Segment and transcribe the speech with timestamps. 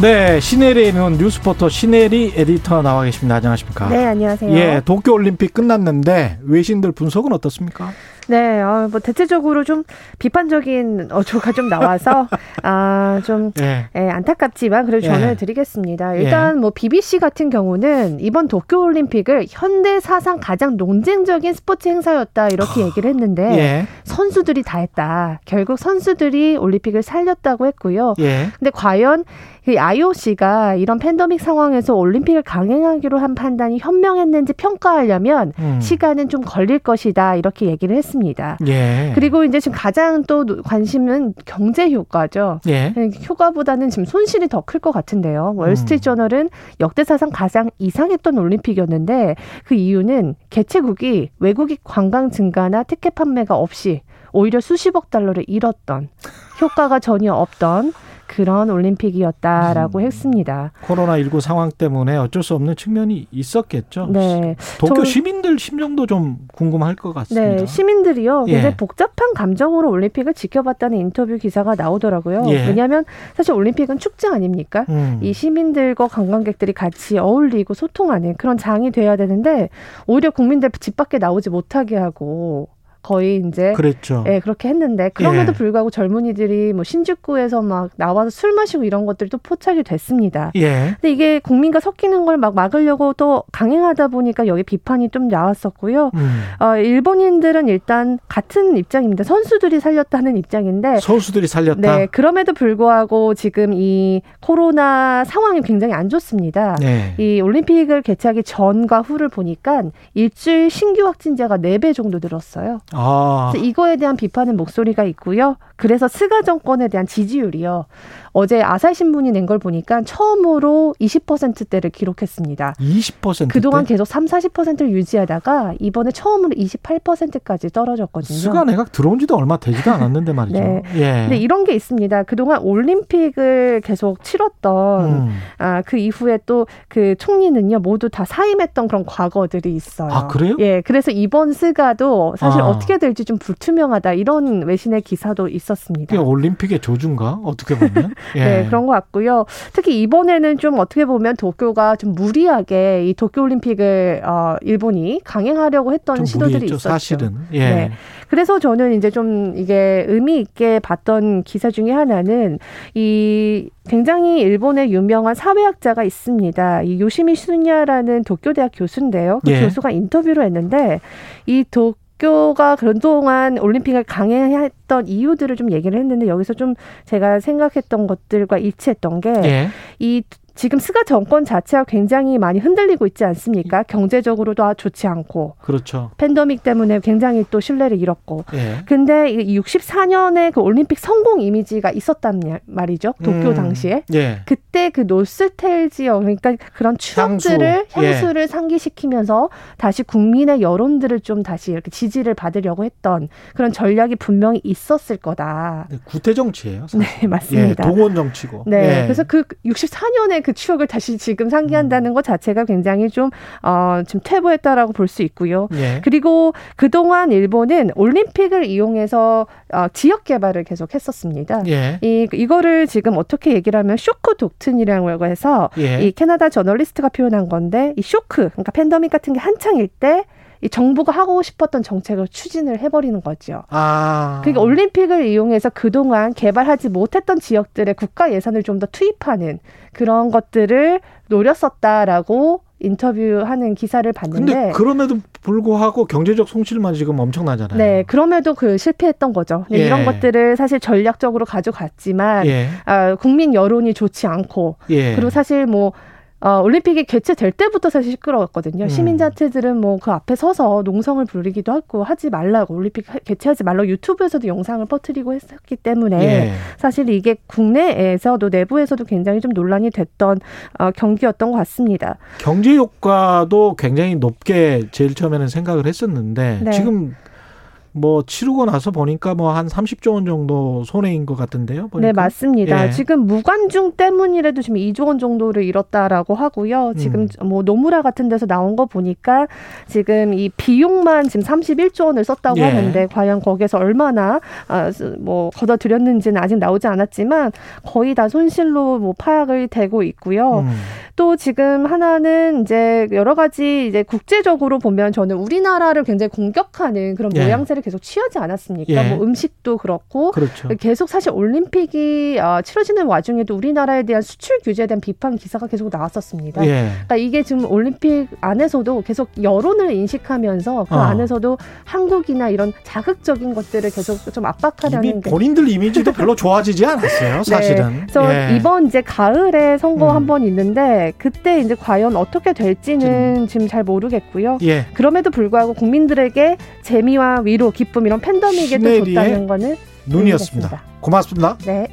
[0.00, 3.36] 네, 시네리의 눈 뉴스포터 시네리 에디터 나와 계십니다.
[3.36, 3.88] 안녕하십니까?
[3.88, 4.54] 네, 안녕하세요.
[4.54, 7.92] 예, 도쿄 올림픽 끝났는데 외신들 분석은 어떻습니까?
[8.28, 9.84] 네, 어, 뭐 대체적으로 좀
[10.18, 12.28] 비판적인 어조가 좀 나와서
[12.62, 13.86] 아, 좀 예.
[13.94, 15.10] 예, 안타깝지만 그래도 예.
[15.10, 16.14] 전해드리겠습니다.
[16.14, 22.82] 일단 뭐 BBC 같은 경우는 이번 도쿄 올림픽을 현대 사상 가장 논쟁적인 스포츠 행사였다 이렇게
[22.82, 23.86] 얘기를 했는데 예.
[24.04, 25.40] 선수들이 다 했다.
[25.44, 28.14] 결국 선수들이 올림픽을 살렸다고 했고요.
[28.18, 28.48] 예.
[28.58, 29.24] 근데 과연
[29.64, 35.80] 그 IOC가 이런 팬데믹 상황에서 올림픽을 강행하기로 한 판단이 현명했는지 평가하려면 음.
[35.80, 38.15] 시간은 좀 걸릴 것이다 이렇게 얘기를 했습니다.
[38.66, 39.12] 예.
[39.14, 42.60] 그리고 이제 지금 가장 또 관심은 경제 효과죠.
[42.68, 42.94] 예.
[43.28, 45.52] 효과보다는 지금 손실이 더 클 것 같은데요.
[45.52, 45.58] 음.
[45.58, 46.50] 월스트리트 저널은
[46.80, 55.10] 역대사상 가장 이상했던 올림픽이었는데 그 이유는 개최국이 외국인 관광 증가나 티켓 판매가 없이 오히려 수십억
[55.10, 56.08] 달러를 잃었던
[56.60, 57.92] 효과가 전혀 없던
[58.26, 60.04] 그런 올림픽이었다라고 음.
[60.04, 60.72] 했습니다.
[60.86, 64.06] 코로나19 상황 때문에 어쩔 수 없는 측면이 있었겠죠.
[64.10, 64.56] 네.
[64.78, 67.56] 도쿄 저- 시민들 심정도 좀 궁금할 것 같습니다.
[67.56, 68.44] 네, 시민들이요.
[68.48, 68.52] 예.
[68.52, 72.44] 굉장히 복잡한 감정으로 올림픽을 지켜봤다는 인터뷰 기사가 나오더라고요.
[72.48, 72.66] 예.
[72.68, 73.04] 왜냐하면
[73.34, 74.84] 사실 올림픽은 축제 아닙니까?
[74.88, 75.18] 음.
[75.22, 79.68] 이 시민들과 관광객들이 같이 어울리고 소통하는 그런 장이 돼야 되는데
[80.06, 82.68] 오히려 국민들 집 밖에 나오지 못하게 하고
[83.06, 84.24] 거의 이제 그랬죠.
[84.26, 85.56] 예, 그렇게 했는데 그럼에도 예.
[85.56, 90.50] 불구하고 젊은이들이 뭐 신주쿠에서 막 나와서 술 마시고 이런 것들도 포착이 됐습니다.
[90.56, 90.96] 예.
[91.00, 96.10] 근데 이게 국민과 섞이는 걸 막 막으려고 또 강행하다 보니까 여기 비판이 좀 나왔었고요.
[96.14, 96.42] 음.
[96.60, 99.24] 어, 일본인들은 일단 같은 입장입니다.
[99.24, 101.80] 선수들이 살렸다는 입장인데 선수들이 살렸다.
[101.96, 106.76] 네, 그럼에도 불구하고 지금 이 코로나 상황이 굉장히 안 좋습니다.
[106.80, 107.14] 네.
[107.18, 112.80] 이 올림픽을 개최하기 전과 후를 보니까 일주일 신규 확진자가 네 배 정도 늘었어요.
[112.98, 113.52] 아.
[113.56, 115.56] 이거에 대한 비판의 목소리가 있고요.
[115.76, 117.84] 그래서 스가 정권에 대한 지지율이요.
[118.32, 122.74] 어제 아사히 신문이 낸 걸 보니까 처음으로 20%대를 기록했습니다.
[122.80, 123.48] 20%.
[123.48, 128.38] 그동안 계속 3, 40%를 유지하다가 이번에 처음으로 28%까지 떨어졌거든요.
[128.38, 130.58] 스가 내각 들어온 지도 얼마 되지도 않았는데 말이죠.
[130.58, 130.82] 네.
[130.96, 131.12] 예.
[131.22, 132.24] 근데 이런 게 있습니다.
[132.24, 135.28] 그동안 올림픽을 계속 치렀던 음.
[135.58, 140.10] 아, 그 이후에 또 그 총리는요, 모두 다 사임했던 그런 과거들이 있어요.
[140.12, 140.56] 아, 그래요?
[140.60, 142.66] 예, 그래서 이번 스가도 사실 아.
[142.68, 146.20] 어떻게 될지 좀 불투명하다 이런 외신의 기사도 있었습니다.
[146.20, 147.40] 올림픽의 조준가?
[147.44, 148.14] 어떻게 보면.
[148.36, 148.44] 예.
[148.44, 149.44] 네, 그런 것 같고요.
[149.72, 156.24] 특히 이번에는 좀 어떻게 보면 도쿄가 좀 무리하게 이 도쿄올림픽을 어, 일본이 강행하려고 했던 좀
[156.24, 156.88] 시도들이 무리했죠, 있었죠.
[156.88, 157.36] 사실은.
[157.52, 157.58] 예.
[157.58, 157.90] 네.
[158.28, 162.58] 그래서 저는 이제 좀 이게 의미 있게 봤던 기사 중에 하나는
[162.94, 166.82] 이 굉장히 일본의 유명한 사회학자가 있습니다.
[166.82, 169.40] 이 요시미 슌야라는 도쿄대학 교수인데요.
[169.44, 169.60] 그 예.
[169.60, 171.00] 교수가 인터뷰를 했는데
[171.46, 179.20] 이 도쿄가 그동안 올림픽을 강행했던 이유들을 좀 얘기를 했는데 여기서 좀 제가 생각했던 것들과 일치했던
[179.20, 179.68] 게 예.
[180.56, 183.82] 이 지금 스가 정권 자체가 굉장히 많이 흔들리고 있지 않습니까?
[183.84, 186.10] 경제적으로도 아, 좋지 않고 그렇죠.
[186.16, 188.78] 팬데믹 때문에 굉장히 또 신뢰를 잃었고 예.
[188.86, 193.14] 근데 이 64년에 그 올림픽 성공 이미지가 있었단 말- 말이죠.
[193.22, 193.54] 도쿄 음.
[193.54, 194.02] 당시에.
[194.14, 194.40] 예.
[194.46, 198.02] 그때 그 노스탤지어 그러니까 그런 추억들을 향수.
[198.04, 198.12] 예.
[198.14, 205.18] 향수를 상기시키면서 다시 국민의 여론들을 좀 다시 이렇게 지지를 받으려고 했던 그런 전략이 분명히 있었을
[205.18, 205.86] 거다.
[205.90, 206.82] 네, 구태 정치예요.
[206.88, 207.00] 사실.
[207.00, 207.84] 네, 맞습니다.
[207.86, 208.64] 예, 동원 정치고.
[208.66, 209.00] 네.
[209.00, 209.02] 예.
[209.04, 213.30] 그래서 그 64년의 그 추억을 다시 지금 상기한다는 것 자체가 굉장히 좀,
[213.64, 215.68] 어, 좀 퇴보했다라고 볼 수 있고요.
[215.74, 216.00] 예.
[216.04, 221.62] 그리고 그동안 일본은 올림픽을 이용해서 어, 지역 개발을 계속 했었습니다.
[221.66, 221.98] 예.
[222.02, 226.00] 이, 이거를 지금 어떻게 얘기를 하면 쇼크 독트린이라고 해서 예.
[226.02, 230.24] 이 캐나다 저널리스트가 표현한 건데 이 쇼크, 그러니까 팬데믹 같은 게 한창일 때
[230.62, 233.64] 이 정부가 하고 싶었던 정책을 추진을 해버리는 거죠.
[233.70, 234.40] 아.
[234.42, 239.58] 그러니까 올림픽을 이용해서 그동안 개발하지 못했던 지역들의 국가 예산을 좀 더 투입하는
[239.94, 247.78] 그런 것들을 노렸었다라고 인터뷰하는 기사를 봤는데 근데 그럼에도 불구하고 경제적 손실만 지금 엄청나잖아요.
[247.78, 249.64] 네, 그럼에도 그 실패했던 거죠.
[249.66, 249.86] 근데 예.
[249.86, 252.68] 이런 것들을 사실 전략적으로 가져갔지만 예.
[252.84, 255.14] 아, 국민 여론이 좋지 않고 예.
[255.14, 255.92] 그리고 사실 뭐
[256.40, 258.84] 어, 올림픽이 개최될 때부터 사실 시끄러웠거든요.
[258.84, 258.88] 음.
[258.88, 264.46] 시민자체들은 뭐 그 앞에 서서 농성을 부르기도 하고 하지 말라고 올림픽 하- 개최하지 말라고 유튜브에서도
[264.46, 266.52] 영상을 퍼뜨리고 했었기 때문에 예.
[266.76, 270.38] 사실 이게 국내에서도 내부에서도 굉장히 좀 논란이 됐던
[270.78, 272.18] 어, 경기였던 것 같습니다.
[272.38, 276.70] 경제 효과도 굉장히 높게 제일 처음에는 생각을 했었는데 네.
[276.72, 277.14] 지금
[277.96, 281.88] 뭐 치르고 나서 보니까 뭐 한 30조 원 정도 손해인 것 같은데요.
[281.88, 282.06] 보니까.
[282.06, 282.86] 네, 맞습니다.
[282.86, 282.90] 예.
[282.90, 286.92] 지금 무관중 때문이라도 지금 2조 원 정도를 잃었다라고 하고요.
[286.98, 287.48] 지금 음.
[287.48, 289.46] 뭐 노무라 같은 데서 나온 거 보니까
[289.86, 292.64] 지금 이 비용만 지금 31조 원을 썼다고 예.
[292.64, 297.52] 하는데 과연 거기에서 얼마나 아, 뭐 걷어들였는지는 아직 나오지 않았지만
[297.84, 300.60] 거의 다 손실로 뭐 파악을 되고 있고요.
[300.60, 300.70] 음.
[301.16, 307.44] 또 지금 하나는 이제 여러 가지 이제 국제적으로 보면 저는 우리나라를 굉장히 공격하는 그런 예.
[307.44, 308.92] 모양새를 계속 취하지 않았습니까?
[308.92, 309.08] 예.
[309.08, 310.66] 뭐 음식도 그렇고 그렇죠.
[310.80, 316.66] 계속 사실 올림픽이 어, 치러지는 와중에도 우리나라에 대한 수출 규제에 대한 비판 기사가 계속 나왔었습니다.
[316.66, 316.90] 예.
[316.90, 320.98] 그러니까 이게 지금 올림픽 안에서도 계속 여론을 인식하면서 그 어.
[320.98, 327.44] 안에서도 한국이나 이런 자극적인 것들을 계속 좀 이미 압박하려는 게 본인들 이미지도 별로 좋아지지 않았어요,
[327.46, 327.88] 사실은.
[327.88, 328.00] 네.
[328.00, 328.56] 그래서 예.
[328.56, 330.16] 이번 이제 가을에 선거 음.
[330.16, 334.58] 한번 있는데 그때 이제 과연 어떻게 될지는 지금 잘 모르겠고요.
[334.62, 334.86] 예.
[334.94, 339.76] 그럼에도 불구하고 국민들에게 재미와 위로, 기쁨 이런 팬덤에게 줬다는 거는
[340.06, 340.16] 눈이었습니다.
[340.16, 340.82] 의미가 있습니다.
[341.00, 341.58] 고맙습니다.
[341.64, 341.86] 네.